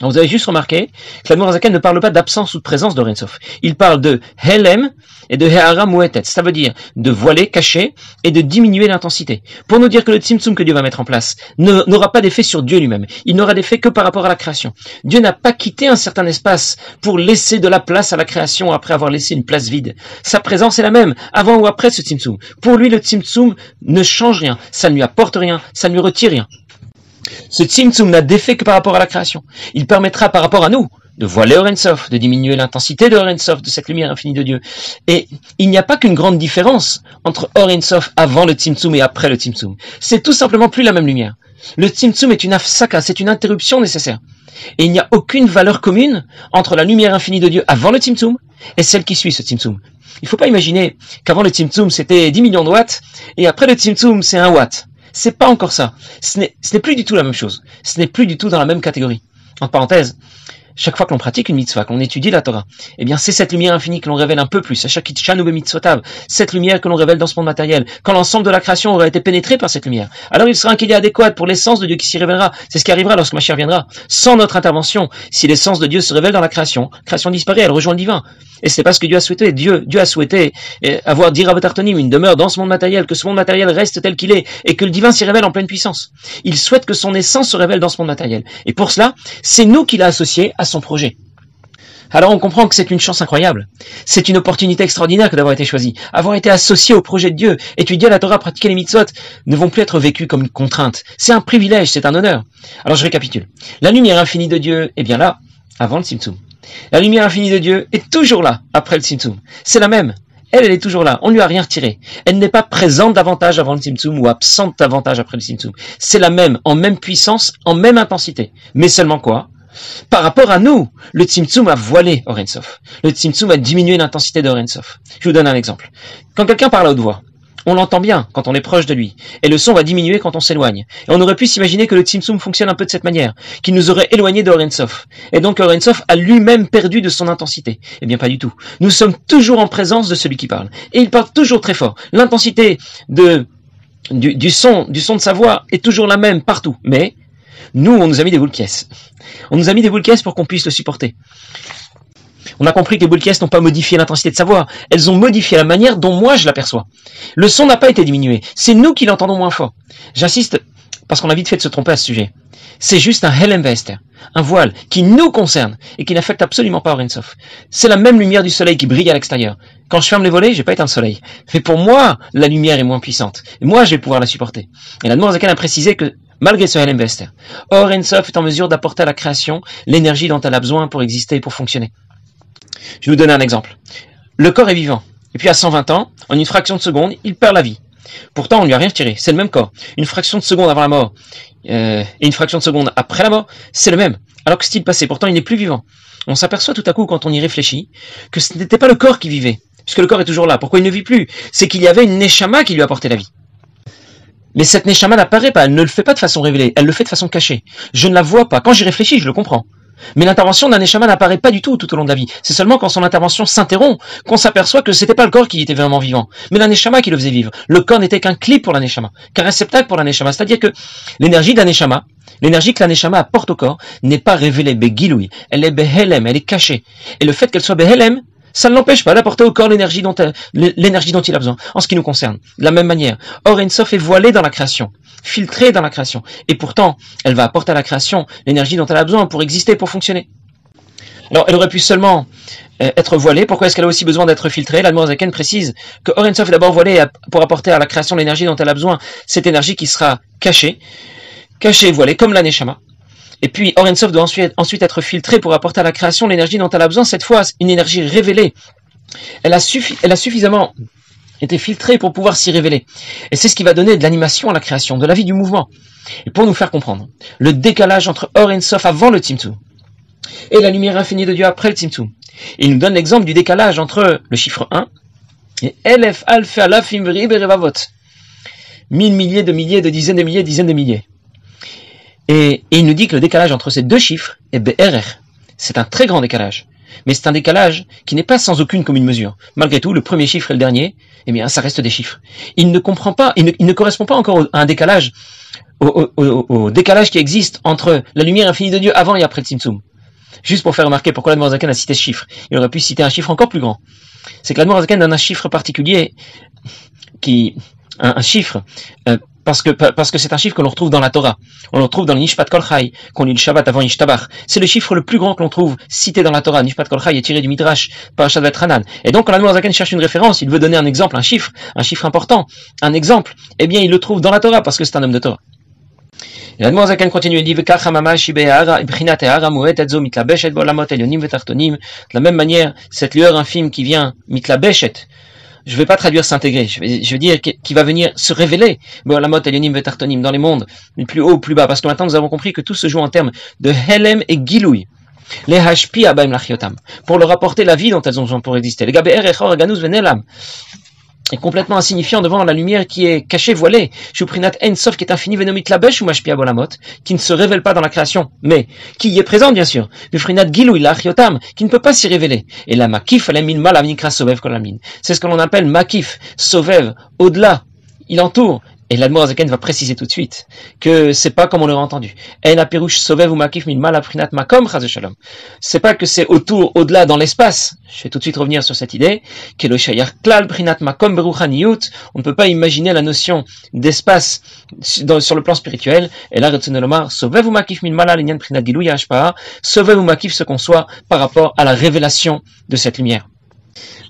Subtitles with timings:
[0.00, 0.90] vous avez juste remarqué
[1.24, 3.38] que la Zaken ne parle pas d'absence ou de présence d'Orensov.
[3.62, 4.90] Il parle de Helem
[5.30, 6.22] et de Heara Muetet.
[6.24, 9.42] Ça veut dire de voiler, cacher et de diminuer l'intensité.
[9.68, 12.42] Pour nous dire que le Tzimtzum que Dieu va mettre en place n'aura pas d'effet
[12.42, 13.06] sur Dieu lui-même.
[13.24, 14.72] Il n'aura d'effet que par rapport à la création.
[15.04, 18.72] Dieu n'a pas quitté un certain espace pour laisser de la place à la création
[18.72, 19.94] après avoir laissé une place vide.
[20.22, 22.36] Sa présence est la même, avant ou après ce Tzimtzum.
[22.60, 24.58] Pour lui, le Tzimtzum ne change rien.
[24.70, 25.60] Ça ne lui apporte rien.
[25.72, 26.46] Ça ne lui retire rien.
[27.54, 29.44] Ce Tzimtzum n'a d'effet que par rapport à la création.
[29.74, 33.70] Il permettra par rapport à nous de voiler Orensov, de diminuer l'intensité de Orensov, de
[33.70, 34.60] cette lumière infinie de Dieu.
[35.06, 35.28] Et
[35.58, 39.36] il n'y a pas qu'une grande différence entre Orensov avant le Tzimtzum et après le
[39.36, 39.76] Tzimtzum.
[40.00, 41.36] C'est tout simplement plus la même lumière.
[41.76, 44.18] Le Tzimtzum est une afsaka, c'est une interruption nécessaire.
[44.78, 47.98] Et il n'y a aucune valeur commune entre la lumière infinie de Dieu avant le
[47.98, 48.36] Tzimtzum
[48.76, 49.78] et celle qui suit ce Tzimtzum.
[50.22, 53.00] Il ne faut pas imaginer qu'avant le Tzimtzum c'était 10 millions de watts
[53.36, 54.88] et après le Tzimtzum c'est 1 watt.
[55.14, 55.94] C'est pas encore ça.
[56.20, 57.62] Ce n'est plus du tout la même chose.
[57.84, 59.22] Ce n'est plus du tout dans la même catégorie.
[59.60, 60.18] En parenthèse,
[60.76, 62.64] chaque fois que l'on pratique une mitzvah, qu'on étudie la Torah,
[62.98, 65.04] eh bien c'est cette lumière infinie que l'on révèle un peu plus, à chaque
[66.28, 69.06] cette lumière que l'on révèle dans ce monde matériel, quand l'ensemble de la création aura
[69.06, 70.08] été pénétré par cette lumière.
[70.30, 72.52] Alors il sera un est adéquat pour l'essence de Dieu qui s'y révélera.
[72.68, 73.86] C'est ce qui arrivera lorsque Mashiach viendra.
[74.08, 77.62] Sans notre intervention, si l'essence de Dieu se révèle dans la création, la création disparaît,
[77.62, 78.22] elle rejoint le divin.
[78.62, 79.52] Et c'est pas ce que Dieu a souhaité.
[79.52, 83.26] Dieu, Dieu a souhaité eh, avoir d'Irabotartonim, une demeure dans ce monde matériel, que ce
[83.26, 86.12] monde matériel reste tel qu'il est, et que le divin s'y révèle en pleine puissance.
[86.44, 88.42] Il souhaite que son essence se révèle dans ce monde matériel.
[88.64, 91.16] Et pour cela, c'est nous qui l'a associé à son projet.
[92.10, 93.68] Alors on comprend que c'est une chance incroyable.
[94.06, 95.94] C'est une opportunité extraordinaire que d'avoir été choisi.
[96.12, 99.06] Avoir été associé au projet de Dieu, étudier la Torah, pratiquer les mitzvot,
[99.46, 101.02] ne vont plus être vécus comme une contrainte.
[101.18, 102.44] C'est un privilège, c'est un honneur.
[102.84, 103.48] Alors je récapitule.
[103.80, 105.38] La lumière infinie de Dieu est bien là,
[105.80, 106.36] avant le Tzimtzum.
[106.92, 109.40] La lumière infinie de Dieu est toujours là, après le Tzimtzum.
[109.64, 110.14] C'est la même.
[110.52, 111.18] Elle, elle est toujours là.
[111.22, 111.98] On ne lui a rien retiré.
[112.26, 115.72] Elle n'est pas présente davantage avant le Tzimtzum ou absente davantage après le Tzimtzum.
[115.98, 118.52] C'est la même, en même puissance, en même intensité.
[118.74, 119.48] Mais seulement quoi?
[120.10, 122.80] Par rapport à nous, le Tzimtzum a voilé Orensov.
[123.02, 124.98] Le Tzimtzum a diminué l'intensité de Orensov.
[125.20, 125.90] Je vous donne un exemple.
[126.34, 127.22] Quand quelqu'un parle à haute voix,
[127.66, 130.36] on l'entend bien quand on est proche de lui, et le son va diminuer quand
[130.36, 130.84] on s'éloigne.
[131.08, 133.72] Et on aurait pu s'imaginer que le Tzimtzum fonctionne un peu de cette manière, qu'il
[133.74, 135.06] nous aurait éloigné d'Orensov.
[135.32, 137.80] Et donc Orensov a lui-même perdu de son intensité.
[138.02, 138.52] Eh bien pas du tout.
[138.80, 140.68] Nous sommes toujours en présence de celui qui parle.
[140.92, 141.94] Et il parle toujours très fort.
[142.12, 142.76] L'intensité
[143.08, 146.76] du son de sa voix est toujours la même partout.
[146.84, 147.14] Mais
[147.74, 148.88] nous, on nous a mis des boules caisses.
[149.50, 151.14] On nous a mis des boules caisses pour qu'on puisse le supporter.
[152.60, 154.66] On a compris que les boules caisses n'ont pas modifié l'intensité de sa voix.
[154.90, 156.86] Elles ont modifié la manière dont moi je l'aperçois.
[157.34, 158.42] Le son n'a pas été diminué.
[158.54, 159.74] C'est nous qui l'entendons moins fort.
[160.14, 160.60] J'insiste
[161.08, 162.32] parce qu'on a vite fait de se tromper à ce sujet.
[162.78, 163.96] C'est juste un Helem Vester,
[164.34, 167.34] un voile qui nous concerne et qui n'affecte absolument pas Orensov.
[167.70, 169.56] C'est la même lumière du soleil qui brille à l'extérieur.
[169.88, 171.20] Quand je ferme les volets, j'ai pas éteint le soleil.
[171.52, 173.42] Mais pour moi, la lumière est moins puissante.
[173.60, 174.68] Et moi, je vais pouvoir la supporter.
[175.04, 177.26] Et la Zakan a précisé que malgré ce Helem Vester,
[177.70, 181.36] Orensov est en mesure d'apporter à la création l'énergie dont elle a besoin pour exister
[181.36, 181.92] et pour fonctionner.
[183.00, 183.76] Je vais vous donner un exemple.
[184.36, 185.02] Le corps est vivant.
[185.34, 187.80] Et puis à 120 ans, en une fraction de seconde, il perd la vie.
[188.34, 189.14] Pourtant, on ne lui a rien retiré.
[189.18, 189.72] C'est le même corps.
[189.96, 191.14] Une fraction de seconde avant la mort
[191.68, 194.18] euh, et une fraction de seconde après la mort, c'est le même.
[194.44, 195.06] Alors que s'est-il passé?
[195.06, 195.84] Pourtant, il n'est plus vivant.
[196.26, 197.90] On s'aperçoit tout à coup, quand on y réfléchit,
[198.30, 200.58] que ce n'était pas le corps qui vivait, puisque le corps est toujours là.
[200.58, 201.26] Pourquoi il ne vit plus?
[201.52, 203.28] C'est qu'il y avait une neshama qui lui apportait la vie.
[204.54, 206.92] Mais cette neshama n'apparaît pas, elle ne le fait pas de façon révélée, elle le
[206.92, 207.64] fait de façon cachée.
[207.92, 208.60] Je ne la vois pas.
[208.60, 209.66] Quand j'y réfléchis, je le comprends.
[210.16, 212.26] Mais l'intervention d'un Neshama n'apparaît pas du tout tout au long de la vie.
[212.42, 215.74] C'est seulement quand son intervention s'interrompt qu'on s'aperçoit que c'était pas le corps qui était
[215.74, 217.50] vraiment vivant, mais la Neshama qui le faisait vivre.
[217.68, 220.32] Le corps n'était qu'un clip pour la Neshama, qu'un réceptacle pour la Neshama.
[220.32, 220.72] C'est-à-dire que
[221.20, 222.04] l'énergie d'un Neshama,
[222.42, 224.78] l'énergie que la Neshama apporte au corps, n'est pas révélée.
[225.50, 226.84] Elle est behelem, elle est cachée.
[227.20, 228.20] Et le fait qu'elle soit behelem,
[228.54, 230.14] ça ne l'empêche pas d'apporter au corps l'énergie dont,
[230.54, 232.38] l'énergie dont il a besoin, en ce qui nous concerne.
[232.58, 234.92] De la même manière, Or Ensof est voilée dans la création,
[235.22, 238.96] filtrée dans la création, et pourtant, elle va apporter à la création l'énergie dont elle
[238.96, 240.30] a besoin pour exister, pour fonctionner.
[241.30, 242.26] Alors, elle aurait pu seulement
[242.82, 243.46] euh, être voilée.
[243.46, 244.82] Pourquoi est-ce qu'elle a aussi besoin d'être filtrée?
[244.82, 248.56] La Zaken précise que Sof est d'abord voilée pour apporter à la création l'énergie dont
[248.56, 250.78] elle a besoin, cette énergie qui sera cachée,
[251.58, 252.78] cachée, voilée, comme la Neshama.
[253.42, 256.82] Et puis, Orensov doit ensuite, être filtré pour apporter à la création l'énergie dont elle
[256.82, 258.54] a besoin, cette fois une énergie révélée.
[259.42, 259.58] Elle a,
[260.02, 260.74] elle a suffisamment
[261.40, 262.86] été filtrée pour pouvoir s'y révéler.
[263.30, 265.32] Et c'est ce qui va donner de l'animation à la création, de la vie du
[265.32, 265.68] mouvement.
[266.26, 269.48] Et pour nous faire comprendre le décalage entre Orensov avant le Timtu
[270.50, 272.02] et la lumière infinie de Dieu après le Timtu.
[272.58, 274.86] Il nous donne l'exemple du décalage entre le chiffre 1
[275.62, 277.72] et Elef Alpha Alafim Berevavot.
[278.90, 281.04] Mille milliers de milliers, de dizaines de milliers, de dizaines de milliers.
[282.28, 285.20] Et, il nous dit que le décalage entre ces deux chiffres est BRR.
[285.56, 286.66] C'est un très grand décalage.
[287.06, 289.36] Mais c'est un décalage qui n'est pas sans aucune commune mesure.
[289.56, 292.20] Malgré tout, le premier chiffre et le dernier, eh bien, ça reste des chiffres.
[292.56, 295.12] Il ne comprend pas, il ne, correspond pas encore à un décalage,
[295.80, 299.80] au, décalage qui existe entre la lumière infinie de Dieu avant et après le Tzimtzum.
[300.42, 302.26] Juste pour faire remarquer pourquoi l'Admorazaken a cité ce chiffre.
[302.50, 303.80] Il aurait pu citer un chiffre encore plus grand.
[304.42, 306.14] C'est que l'Admorazaken donne un chiffre particulier
[307.20, 307.56] qui,
[307.98, 308.62] un, chiffre
[309.08, 311.36] euh, parce que parce que c'est un chiffre que l'on retrouve dans la Torah.
[311.72, 314.28] On le retrouve dans le Nishpat Kol Chai, qu'on lit le Shabbat avant Ishtabach.
[314.46, 316.62] C'est le chiffre le plus grand que l'on trouve cité dans la Torah.
[316.62, 318.28] Nishpat Kol Chai est tiré du Midrash par
[318.60, 318.82] Hanan.
[319.04, 321.50] Et donc, quand la Zaken cherche une référence, il veut donner un exemple, un chiffre,
[321.76, 322.46] un chiffre important,
[322.82, 323.34] un exemple.
[323.58, 325.38] Eh bien, il le trouve dans la Torah parce que c'est un homme de Torah.
[326.58, 327.64] Et la Zaken continue et dit De
[332.12, 334.92] la même manière, cette lueur infime qui vient mitlabeshet,
[335.66, 338.32] je ne vais pas traduire s'intégrer, je vais, je vais dire qui va venir se
[338.32, 340.66] révéler, bon, la mot vetartonim, dans les mondes,
[341.08, 343.08] plus haut plus bas, parce que maintenant nous avons compris que tout se joue en
[343.08, 344.86] termes de helem et giloui.
[345.46, 348.84] Les hashpi abaim lachiotam, pour leur apporter la vie dont elles ont besoin pour exister.
[348.84, 350.22] Les gaber echor ganus venelam,
[351.32, 353.90] est complètement insignifiant devant la lumière qui est cachée, voilée.
[354.12, 356.68] Shuprinat Ensof qui est infini venomit labesh ou mashpia bolamot,
[357.02, 359.88] qui ne se révèle pas dans la création, mais qui y est présent bien sûr.
[360.12, 362.46] Bufrinat Gilou Ilachiotam, qui ne peut pas s'y révéler.
[362.66, 364.76] Et la makif alamin malavnikra sovev kolamin.
[365.02, 367.64] C'est ce que l'on appelle makif, sovev, au-delà.
[368.08, 368.60] Il entoure,
[368.90, 370.46] et l'Admorazaken va préciser tout de suite
[370.80, 372.14] que c'est pas comme on l'aurait entendu.
[375.60, 377.76] C'est pas que c'est autour, au-delà, dans l'espace.
[377.88, 379.22] Je vais tout de suite revenir sur cette idée.
[379.62, 379.68] On
[382.18, 384.42] ne peut pas imaginer la notion d'espace
[384.82, 386.10] sur le plan spirituel.
[386.32, 386.52] Et là,
[387.10, 387.46] Sovev
[389.98, 393.28] ou Makif se conçoit par rapport à la révélation de cette lumière.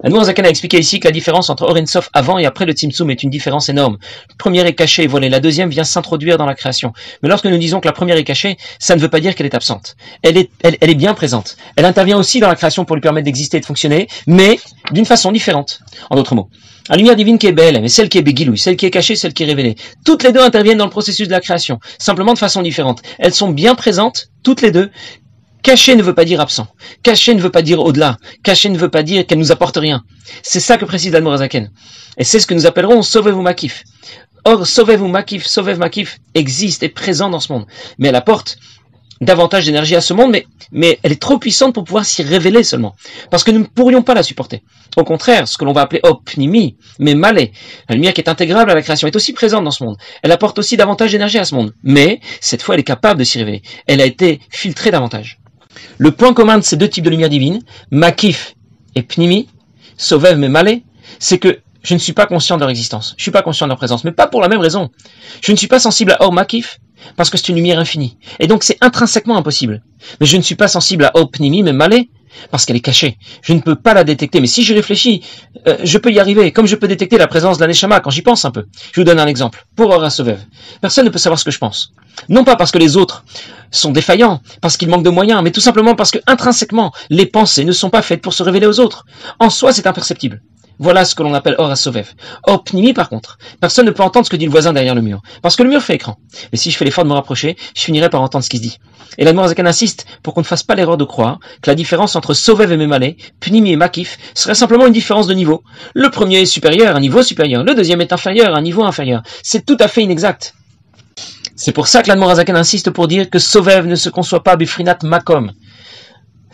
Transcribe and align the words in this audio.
La 0.02 0.24
Zakan 0.24 0.44
a 0.44 0.48
expliqué 0.48 0.78
ici 0.78 1.00
que 1.00 1.08
la 1.08 1.12
différence 1.12 1.50
entre 1.50 1.64
Orensov 1.64 2.08
avant 2.12 2.38
et 2.38 2.46
après 2.46 2.66
le 2.66 2.72
Tzimtzum 2.72 3.10
est 3.10 3.22
une 3.22 3.30
différence 3.30 3.68
énorme. 3.68 3.98
La 4.28 4.34
première 4.36 4.66
est 4.66 4.74
cachée 4.74 5.04
et 5.04 5.06
voilée, 5.06 5.28
la 5.28 5.40
deuxième 5.40 5.70
vient 5.70 5.84
s'introduire 5.84 6.38
dans 6.38 6.46
la 6.46 6.54
création. 6.54 6.92
Mais 7.22 7.28
lorsque 7.28 7.46
nous 7.46 7.58
disons 7.58 7.80
que 7.80 7.86
la 7.86 7.92
première 7.92 8.16
est 8.16 8.24
cachée, 8.24 8.56
ça 8.78 8.96
ne 8.96 9.00
veut 9.00 9.08
pas 9.08 9.20
dire 9.20 9.34
qu'elle 9.34 9.46
est 9.46 9.54
absente. 9.54 9.96
Elle 10.22 10.36
est, 10.36 10.50
elle, 10.62 10.76
est 10.80 10.94
bien 10.94 11.14
présente. 11.14 11.56
Elle 11.76 11.84
intervient 11.84 12.18
aussi 12.18 12.40
dans 12.40 12.48
la 12.48 12.56
création 12.56 12.84
pour 12.84 12.96
lui 12.96 13.00
permettre 13.00 13.24
d'exister 13.24 13.58
et 13.58 13.60
de 13.60 13.66
fonctionner, 13.66 14.08
mais 14.26 14.58
d'une 14.92 15.06
façon 15.06 15.32
différente. 15.32 15.80
En 16.10 16.16
d'autres 16.16 16.34
mots. 16.34 16.48
La 16.90 16.96
lumière 16.96 17.16
divine 17.16 17.38
qui 17.38 17.46
est 17.46 17.52
belle, 17.52 17.80
mais 17.80 17.88
celle 17.88 18.10
qui 18.10 18.18
est 18.18 18.22
béguilouille, 18.22 18.58
celle 18.58 18.76
qui 18.76 18.84
est 18.84 18.90
cachée, 18.90 19.16
celle 19.16 19.32
qui 19.32 19.42
est 19.44 19.46
révélée. 19.46 19.74
Toutes 20.04 20.22
les 20.22 20.32
deux 20.32 20.42
interviennent 20.42 20.76
dans 20.76 20.84
le 20.84 20.90
processus 20.90 21.28
de 21.28 21.32
la 21.32 21.40
création, 21.40 21.80
simplement 21.98 22.34
de 22.34 22.38
façon 22.38 22.60
différente. 22.60 23.00
Elles 23.18 23.32
sont 23.32 23.48
bien 23.48 23.74
présentes, 23.74 24.28
toutes 24.42 24.60
les 24.60 24.70
deux, 24.70 24.90
Caché 25.64 25.96
ne 25.96 26.02
veut 26.02 26.14
pas 26.14 26.26
dire 26.26 26.42
absent. 26.42 26.68
Caché 27.02 27.34
ne 27.34 27.40
veut 27.40 27.50
pas 27.50 27.62
dire 27.62 27.80
au-delà. 27.80 28.18
Caché 28.42 28.68
ne 28.68 28.76
veut 28.76 28.90
pas 28.90 29.02
dire 29.02 29.26
qu'elle 29.26 29.38
nous 29.38 29.50
apporte 29.50 29.78
rien. 29.78 30.04
C'est 30.42 30.60
ça 30.60 30.76
que 30.76 30.84
précise 30.84 31.10
l'Admorazaken. 31.10 31.70
Et 32.18 32.24
c'est 32.24 32.38
ce 32.38 32.46
que 32.46 32.52
nous 32.52 32.66
appellerons 32.66 33.00
sauvez-vous 33.00 33.40
Makif. 33.40 33.82
Or, 34.44 34.66
sauvez-vous 34.66 35.08
Makif, 35.08 35.46
sauvez 35.46 35.74
Makif 35.76 36.18
existe, 36.34 36.82
est 36.82 36.90
présent 36.90 37.30
dans 37.30 37.40
ce 37.40 37.50
monde. 37.50 37.64
Mais 37.96 38.08
elle 38.08 38.14
apporte 38.14 38.58
davantage 39.22 39.64
d'énergie 39.64 39.96
à 39.96 40.02
ce 40.02 40.12
monde, 40.12 40.32
mais, 40.32 40.46
mais 40.70 40.98
elle 41.02 41.12
est 41.12 41.22
trop 41.22 41.38
puissante 41.38 41.72
pour 41.72 41.84
pouvoir 41.84 42.04
s'y 42.04 42.22
révéler 42.22 42.62
seulement. 42.62 42.94
Parce 43.30 43.42
que 43.42 43.50
nous 43.50 43.60
ne 43.60 43.64
pourrions 43.64 44.02
pas 44.02 44.12
la 44.12 44.22
supporter. 44.22 44.62
Au 44.98 45.04
contraire, 45.04 45.48
ce 45.48 45.56
que 45.56 45.64
l'on 45.64 45.72
va 45.72 45.80
appeler 45.80 46.00
opnimi, 46.02 46.76
mais 46.98 47.14
malé, 47.14 47.52
la 47.88 47.94
lumière 47.94 48.12
qui 48.12 48.20
est 48.20 48.28
intégrable 48.28 48.70
à 48.70 48.74
la 48.74 48.82
création, 48.82 49.08
est 49.08 49.16
aussi 49.16 49.32
présente 49.32 49.64
dans 49.64 49.70
ce 49.70 49.82
monde. 49.82 49.96
Elle 50.22 50.32
apporte 50.32 50.58
aussi 50.58 50.76
davantage 50.76 51.12
d'énergie 51.12 51.38
à 51.38 51.46
ce 51.46 51.54
monde. 51.54 51.72
Mais, 51.82 52.20
cette 52.42 52.60
fois, 52.60 52.74
elle 52.74 52.82
est 52.82 52.84
capable 52.84 53.20
de 53.20 53.24
s'y 53.24 53.38
révéler. 53.38 53.62
Elle 53.86 54.02
a 54.02 54.04
été 54.04 54.40
filtrée 54.50 54.90
davantage. 54.90 55.38
Le 55.98 56.10
point 56.10 56.34
commun 56.34 56.58
de 56.58 56.64
ces 56.64 56.76
deux 56.76 56.88
types 56.88 57.04
de 57.04 57.10
lumière 57.10 57.28
divine, 57.28 57.60
Makif 57.90 58.54
et 58.94 59.02
Pnimi, 59.02 59.48
Sovev 59.96 60.38
mais 60.38 60.48
Malé, 60.48 60.84
c'est 61.18 61.38
que 61.38 61.60
je 61.82 61.94
ne 61.94 61.98
suis 61.98 62.12
pas 62.12 62.26
conscient 62.26 62.56
de 62.56 62.60
leur 62.60 62.70
existence, 62.70 63.14
je 63.18 63.22
suis 63.22 63.30
pas 63.30 63.42
conscient 63.42 63.66
de 63.66 63.70
leur 63.70 63.78
présence, 63.78 64.04
mais 64.04 64.12
pas 64.12 64.26
pour 64.26 64.40
la 64.40 64.48
même 64.48 64.60
raison. 64.60 64.90
Je 65.42 65.52
ne 65.52 65.56
suis 65.56 65.66
pas 65.66 65.78
sensible 65.78 66.12
à 66.12 66.22
Or 66.22 66.32
Makif 66.32 66.80
parce 67.16 67.28
que 67.28 67.36
c'est 67.36 67.50
une 67.50 67.56
lumière 67.56 67.78
infinie. 67.78 68.16
Et 68.40 68.46
donc 68.46 68.64
c'est 68.64 68.78
intrinsèquement 68.80 69.36
impossible. 69.36 69.82
Mais 70.20 70.26
je 70.26 70.36
ne 70.36 70.42
suis 70.42 70.54
pas 70.54 70.68
sensible 70.68 71.04
à 71.04 71.10
Or 71.14 71.30
Pnimi, 71.30 71.62
même 71.62 71.76
Malé, 71.76 72.08
parce 72.50 72.64
qu'elle 72.64 72.76
est 72.76 72.80
cachée. 72.80 73.18
Je 73.42 73.52
ne 73.52 73.60
peux 73.60 73.74
pas 73.74 73.94
la 73.94 74.04
détecter. 74.04 74.40
Mais 74.40 74.46
si 74.46 74.62
j'y 74.62 74.74
réfléchis, 74.74 75.22
euh, 75.66 75.76
je 75.82 75.98
peux 75.98 76.12
y 76.12 76.20
arriver. 76.20 76.52
Comme 76.52 76.66
je 76.66 76.76
peux 76.76 76.88
détecter 76.88 77.18
la 77.18 77.26
présence 77.26 77.58
d'un 77.58 77.66
Neshama 77.66 78.00
quand 78.00 78.10
j'y 78.10 78.22
pense 78.22 78.44
un 78.44 78.50
peu. 78.50 78.66
Je 78.92 79.00
vous 79.00 79.04
donne 79.04 79.20
un 79.20 79.26
exemple. 79.26 79.66
Pour 79.76 79.90
Ora 79.90 80.10
Sovev, 80.10 80.38
personne 80.80 81.04
ne 81.04 81.10
peut 81.10 81.18
savoir 81.18 81.38
ce 81.38 81.44
que 81.44 81.50
je 81.50 81.58
pense. 81.58 81.92
Non 82.28 82.44
pas 82.44 82.56
parce 82.56 82.70
que 82.70 82.78
les 82.78 82.96
autres 82.96 83.24
sont 83.70 83.90
défaillants, 83.90 84.40
parce 84.60 84.76
qu'ils 84.76 84.88
manquent 84.88 85.04
de 85.04 85.10
moyens, 85.10 85.42
mais 85.42 85.50
tout 85.50 85.60
simplement 85.60 85.94
parce 85.94 86.10
que 86.10 86.18
intrinsèquement, 86.26 86.92
les 87.10 87.26
pensées 87.26 87.64
ne 87.64 87.72
sont 87.72 87.90
pas 87.90 88.02
faites 88.02 88.22
pour 88.22 88.32
se 88.32 88.42
révéler 88.42 88.66
aux 88.66 88.78
autres. 88.78 89.04
En 89.40 89.50
soi, 89.50 89.72
c'est 89.72 89.86
imperceptible. 89.86 90.40
Voilà 90.78 91.04
ce 91.04 91.14
que 91.14 91.22
l'on 91.22 91.34
appelle 91.34 91.54
Ora 91.58 91.76
Sovev. 91.76 92.08
Or 92.44 92.64
Pnimi, 92.64 92.92
par 92.92 93.08
contre, 93.08 93.38
personne 93.60 93.86
ne 93.86 93.90
peut 93.90 94.02
entendre 94.02 94.26
ce 94.26 94.30
que 94.30 94.36
dit 94.36 94.46
le 94.46 94.50
voisin 94.50 94.72
derrière 94.72 94.94
le 94.94 95.02
mur, 95.02 95.22
parce 95.42 95.56
que 95.56 95.62
le 95.62 95.70
mur 95.70 95.82
fait 95.82 95.94
écran. 95.94 96.18
Mais 96.52 96.58
si 96.58 96.70
je 96.70 96.76
fais 96.76 96.84
l'effort 96.84 97.04
de 97.04 97.08
me 97.08 97.14
rapprocher, 97.14 97.56
je 97.76 97.82
finirai 97.82 98.10
par 98.10 98.22
entendre 98.22 98.44
ce 98.44 98.50
qui 98.50 98.58
se 98.58 98.62
dit. 98.62 98.78
Et 99.18 99.24
l'Admorazakan 99.24 99.66
insiste 99.66 100.06
pour 100.22 100.34
qu'on 100.34 100.40
ne 100.40 100.46
fasse 100.46 100.62
pas 100.62 100.74
l'erreur 100.74 100.96
de 100.96 101.04
croire 101.04 101.38
que 101.62 101.70
la 101.70 101.76
différence 101.76 102.16
entre 102.16 102.34
Sovev 102.34 102.72
et 102.72 102.76
Memale, 102.76 103.14
Pnimi 103.40 103.72
et 103.72 103.76
Makif, 103.76 104.18
serait 104.34 104.54
simplement 104.54 104.86
une 104.86 104.92
différence 104.92 105.26
de 105.26 105.34
niveau. 105.34 105.62
Le 105.94 106.10
premier 106.10 106.40
est 106.40 106.46
supérieur, 106.46 106.96
un 106.96 107.00
niveau 107.00 107.22
supérieur. 107.22 107.62
Le 107.62 107.74
deuxième 107.74 108.00
est 108.00 108.12
inférieur, 108.12 108.56
un 108.56 108.62
niveau 108.62 108.84
inférieur. 108.84 109.22
C'est 109.42 109.64
tout 109.64 109.76
à 109.78 109.88
fait 109.88 110.02
inexact. 110.02 110.54
C'est 111.56 111.72
pour 111.72 111.86
ça 111.86 112.02
que 112.02 112.08
l'Admorazakan 112.08 112.56
insiste 112.56 112.90
pour 112.90 113.06
dire 113.06 113.30
que 113.30 113.38
Sovev 113.38 113.86
ne 113.86 113.94
se 113.94 114.08
conçoit 114.08 114.42
pas 114.42 114.56
Bifrinat 114.56 114.98
Makom 115.04 115.52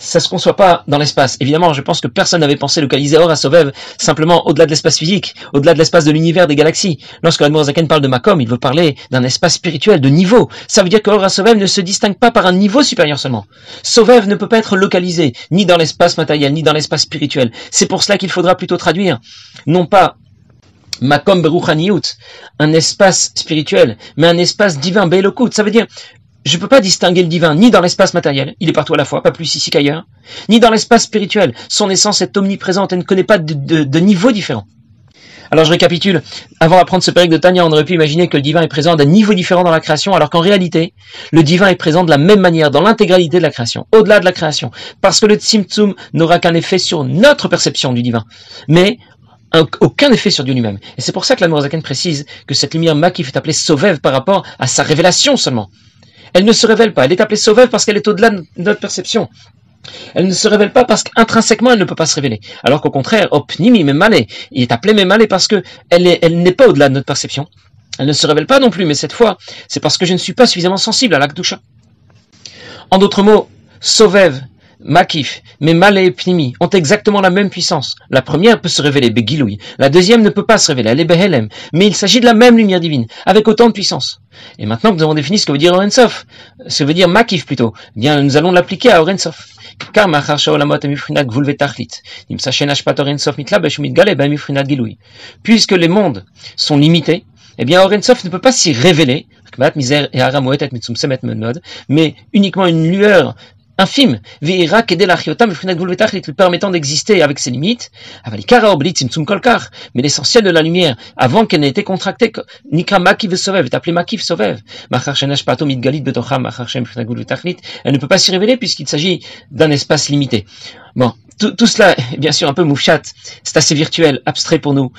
ça 0.00 0.18
se 0.18 0.28
conçoit 0.28 0.56
pas 0.56 0.82
dans 0.88 0.98
l'espace. 0.98 1.36
Évidemment, 1.40 1.72
je 1.72 1.82
pense 1.82 2.00
que 2.00 2.08
personne 2.08 2.40
n'avait 2.40 2.56
pensé 2.56 2.80
localiser 2.80 3.18
Or 3.18 3.30
à 3.30 3.36
Sovev 3.36 3.70
simplement 3.98 4.46
au-delà 4.48 4.64
de 4.64 4.70
l'espace 4.70 4.98
physique, 4.98 5.34
au-delà 5.52 5.74
de 5.74 5.78
l'espace 5.78 6.04
de 6.04 6.10
l'univers 6.10 6.46
des 6.46 6.56
galaxies. 6.56 6.98
Lorsque 7.22 7.42
l'Admorazaken 7.42 7.86
parle 7.86 8.00
de 8.00 8.08
Makom, 8.08 8.40
il 8.40 8.48
veut 8.48 8.58
parler 8.58 8.96
d'un 9.10 9.22
espace 9.22 9.54
spirituel, 9.54 10.00
de 10.00 10.08
niveau. 10.08 10.48
Ça 10.66 10.82
veut 10.82 10.88
dire 10.88 11.02
que 11.02 11.10
Or 11.10 11.26
ne 11.54 11.66
se 11.66 11.80
distingue 11.80 12.18
pas 12.18 12.30
par 12.30 12.46
un 12.46 12.52
niveau 12.52 12.82
supérieur 12.82 13.18
seulement. 13.18 13.46
Sovev 13.82 14.26
ne 14.26 14.34
peut 14.34 14.48
pas 14.48 14.58
être 14.58 14.76
localisé 14.76 15.34
ni 15.50 15.66
dans 15.66 15.76
l'espace 15.76 16.16
matériel, 16.16 16.52
ni 16.54 16.62
dans 16.62 16.72
l'espace 16.72 17.02
spirituel. 17.02 17.52
C'est 17.70 17.86
pour 17.86 18.02
cela 18.02 18.16
qu'il 18.16 18.30
faudra 18.30 18.54
plutôt 18.54 18.78
traduire, 18.78 19.20
non 19.66 19.86
pas 19.86 20.16
Makom 21.02 21.40
Beruchaniut, 21.40 22.02
un 22.58 22.72
espace 22.72 23.32
spirituel, 23.34 23.96
mais 24.16 24.26
un 24.26 24.38
espace 24.38 24.78
divin, 24.78 25.06
Beelokut. 25.06 25.50
Ça 25.52 25.62
veut 25.62 25.70
dire 25.70 25.86
je 26.44 26.56
ne 26.56 26.60
peux 26.60 26.68
pas 26.68 26.80
distinguer 26.80 27.22
le 27.22 27.28
divin 27.28 27.54
ni 27.54 27.70
dans 27.70 27.80
l'espace 27.80 28.14
matériel, 28.14 28.54
il 28.60 28.68
est 28.68 28.72
partout 28.72 28.94
à 28.94 28.96
la 28.96 29.04
fois, 29.04 29.22
pas 29.22 29.32
plus 29.32 29.54
ici 29.54 29.70
qu'ailleurs, 29.70 30.06
ni 30.48 30.60
dans 30.60 30.70
l'espace 30.70 31.04
spirituel. 31.04 31.54
Son 31.68 31.90
essence 31.90 32.22
est 32.22 32.36
omniprésente, 32.36 32.92
elle 32.92 33.00
ne 33.00 33.04
connaît 33.04 33.24
pas 33.24 33.38
de, 33.38 33.84
de, 33.84 33.98
niveau 33.98 34.32
différent. 34.32 34.64
Alors 35.50 35.64
je 35.64 35.70
récapitule, 35.70 36.22
avant 36.60 36.76
d'apprendre 36.76 37.02
ce 37.02 37.10
périple 37.10 37.32
de 37.32 37.38
Tania, 37.38 37.66
on 37.66 37.72
aurait 37.72 37.84
pu 37.84 37.94
imaginer 37.94 38.28
que 38.28 38.36
le 38.36 38.42
divin 38.42 38.62
est 38.62 38.68
présent 38.68 38.94
d'un 38.94 39.04
niveau 39.04 39.34
différent 39.34 39.64
dans 39.64 39.70
la 39.72 39.80
création, 39.80 40.14
alors 40.14 40.30
qu'en 40.30 40.40
réalité, 40.40 40.94
le 41.32 41.42
divin 41.42 41.66
est 41.66 41.76
présent 41.76 42.04
de 42.04 42.10
la 42.10 42.18
même 42.18 42.40
manière 42.40 42.70
dans 42.70 42.80
l'intégralité 42.80 43.38
de 43.38 43.42
la 43.42 43.50
création, 43.50 43.86
au-delà 43.92 44.20
de 44.20 44.24
la 44.24 44.32
création, 44.32 44.70
parce 45.00 45.18
que 45.18 45.26
le 45.26 45.34
Tzimtzum 45.34 45.94
n'aura 46.14 46.38
qu'un 46.38 46.54
effet 46.54 46.78
sur 46.78 47.02
notre 47.02 47.48
perception 47.48 47.92
du 47.92 48.02
divin, 48.02 48.24
mais 48.68 48.98
aucun 49.80 50.12
effet 50.12 50.30
sur 50.30 50.44
Dieu 50.44 50.54
lui-même. 50.54 50.78
Et 50.96 51.00
c'est 51.00 51.12
pour 51.12 51.24
ça 51.24 51.34
que 51.34 51.40
la 51.40 51.48
Nourazaken 51.48 51.82
précise 51.82 52.24
que 52.46 52.54
cette 52.54 52.72
lumière 52.72 52.94
makif 52.94 53.28
est 53.28 53.36
appelée 53.36 53.52
Sauvev 53.52 53.98
par 53.98 54.12
rapport 54.12 54.46
à 54.60 54.68
sa 54.68 54.84
révélation 54.84 55.36
seulement. 55.36 55.68
Elle 56.32 56.44
ne 56.44 56.52
se 56.52 56.66
révèle 56.66 56.94
pas. 56.94 57.04
Elle 57.04 57.12
est 57.12 57.20
appelée 57.20 57.36
sauveur 57.36 57.68
parce 57.68 57.84
qu'elle 57.84 57.96
est 57.96 58.08
au-delà 58.08 58.30
de 58.30 58.44
notre 58.56 58.80
perception. 58.80 59.28
Elle 60.14 60.26
ne 60.26 60.32
se 60.32 60.46
révèle 60.46 60.72
pas 60.72 60.84
parce 60.84 61.02
qu'intrinsèquement 61.02 61.72
elle 61.72 61.78
ne 61.78 61.84
peut 61.84 61.94
pas 61.94 62.06
se 62.06 62.14
révéler. 62.14 62.40
Alors 62.64 62.80
qu'au 62.80 62.90
contraire, 62.90 63.28
Opnimi 63.30 63.82
Memale, 63.82 64.26
il 64.52 64.62
est 64.62 64.72
appelé 64.72 64.92
Memale 64.92 65.26
parce 65.26 65.48
qu'elle 65.48 65.62
elle 65.90 66.42
n'est 66.42 66.52
pas 66.52 66.68
au-delà 66.68 66.88
de 66.88 66.94
notre 66.94 67.06
perception. 67.06 67.48
Elle 67.98 68.06
ne 68.06 68.12
se 68.12 68.26
révèle 68.26 68.46
pas 68.46 68.60
non 68.60 68.70
plus, 68.70 68.84
mais 68.84 68.94
cette 68.94 69.12
fois, 69.12 69.38
c'est 69.68 69.80
parce 69.80 69.98
que 69.98 70.06
je 70.06 70.12
ne 70.12 70.18
suis 70.18 70.32
pas 70.32 70.46
suffisamment 70.46 70.76
sensible 70.76 71.14
à 71.14 71.18
l'Akdusha. 71.18 71.60
En 72.90 72.98
d'autres 72.98 73.22
mots, 73.22 73.48
Sovev 73.80 74.40
Makif, 74.82 75.42
mais 75.60 75.74
Malé 75.74 76.06
et 76.06 76.10
Pnimi 76.10 76.54
ont 76.60 76.68
exactement 76.68 77.20
la 77.20 77.30
même 77.30 77.50
puissance. 77.50 77.96
La 78.08 78.22
première 78.22 78.60
peut 78.60 78.68
se 78.68 78.80
révéler 78.80 79.10
Begiloui, 79.10 79.58
la 79.78 79.90
deuxième 79.90 80.22
ne 80.22 80.30
peut 80.30 80.46
pas 80.46 80.58
se 80.58 80.68
révéler, 80.68 80.90
elle 80.90 81.00
est 81.00 81.04
Behelem, 81.04 81.48
mais 81.72 81.86
il 81.86 81.94
s'agit 81.94 82.20
de 82.20 82.24
la 82.24 82.34
même 82.34 82.56
lumière 82.56 82.80
divine, 82.80 83.06
avec 83.26 83.46
autant 83.46 83.68
de 83.68 83.72
puissance. 83.72 84.20
Et 84.58 84.66
maintenant 84.66 84.90
que 84.90 84.96
nous 84.96 85.02
avons 85.02 85.14
défini 85.14 85.38
ce 85.38 85.46
que 85.46 85.52
veut 85.52 85.58
dire 85.58 85.74
Orensof, 85.74 86.26
ce 86.66 86.82
que 86.82 86.88
veut 86.88 86.94
dire 86.94 87.08
Makif 87.08 87.44
plutôt, 87.44 87.74
eh 87.96 88.00
bien 88.00 88.22
nous 88.22 88.36
allons 88.36 88.52
l'appliquer 88.52 88.90
à 88.90 89.02
Orensof. 89.02 89.48
Car 89.92 90.08
Puisque 95.42 95.72
les 95.72 95.88
mondes 95.88 96.24
sont 96.56 96.76
limités, 96.76 97.24
eh 97.58 97.64
bien 97.64 97.82
Orensof 97.82 98.24
ne 98.24 98.30
peut 98.30 98.38
pas 98.38 98.52
s'y 98.52 98.72
révéler, 98.72 99.26
mais 101.88 102.14
uniquement 102.32 102.66
une 102.66 102.90
lueur 102.90 103.34
infime, 103.80 104.20
lui 104.42 104.68
permettant 106.34 106.70
d'exister 106.70 107.22
avec 107.22 107.38
ses 107.38 107.50
limites, 107.50 107.90
mais 109.94 110.02
l'essentiel 110.02 110.44
de 110.44 110.50
la 110.50 110.62
lumière, 110.62 110.96
avant 111.16 111.46
qu'elle 111.46 111.60
n'ait 111.60 111.68
été 111.68 111.82
contractée, 111.82 112.32
Nikra 112.70 112.98
Makiv 112.98 113.34
Sovev, 113.36 113.64
est 113.66 113.74
appelée 113.74 113.92
Makiv 113.92 114.22
Sovev, 114.22 114.58
elle 117.84 117.92
ne 117.92 117.98
peut 117.98 118.08
pas 118.08 118.18
s'y 118.18 118.30
révéler 118.30 118.56
puisqu'il 118.56 118.88
s'agit 118.88 119.24
d'un 119.50 119.70
espace 119.70 120.08
limité. 120.10 120.44
Bon, 120.94 121.14
tout, 121.38 121.52
tout 121.52 121.66
cela 121.66 121.98
est 121.98 122.18
bien 122.18 122.32
sûr 122.32 122.48
un 122.48 122.54
peu 122.54 122.64
moufchat, 122.64 123.00
c'est 123.42 123.56
assez 123.56 123.74
virtuel, 123.74 124.20
abstrait 124.26 124.58
pour 124.58 124.74
nous, 124.74 124.92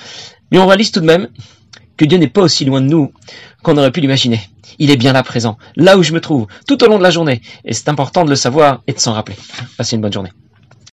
mais 0.52 0.58
on 0.58 0.66
réalise 0.66 0.92
tout 0.92 1.02
de 1.02 1.06
même 1.06 1.28
que 2.02 2.06
Dieu 2.08 2.18
n'est 2.18 2.28
pas 2.28 2.42
aussi 2.42 2.66
loin 2.66 2.82
de 2.82 2.88
nous 2.88 3.14
qu'on 3.62 3.78
aurait 3.78 3.92
pu 3.92 4.02
l'imaginer. 4.02 4.42
Il 4.80 4.90
est 4.90 4.98
bien 4.98 5.14
là 5.14 5.22
présent, 5.22 5.60
là 5.76 6.00
où 6.00 6.02
je 6.02 6.14
me 6.14 6.20
trouve, 6.20 6.48
tout 6.66 6.84
au 6.84 6.88
long 6.88 6.98
de 6.98 7.04
la 7.04 7.12
journée. 7.12 7.44
Et 7.64 7.74
c'est 7.74 7.90
important 7.90 8.26
de 8.26 8.32
le 8.32 8.36
savoir 8.36 8.82
et 8.88 8.94
de 8.94 9.00
s'en 9.00 9.14
rappeler. 9.14 9.36
Passez 9.78 9.98
une 9.98 10.02
bonne 10.02 10.12
journée. 10.12 10.32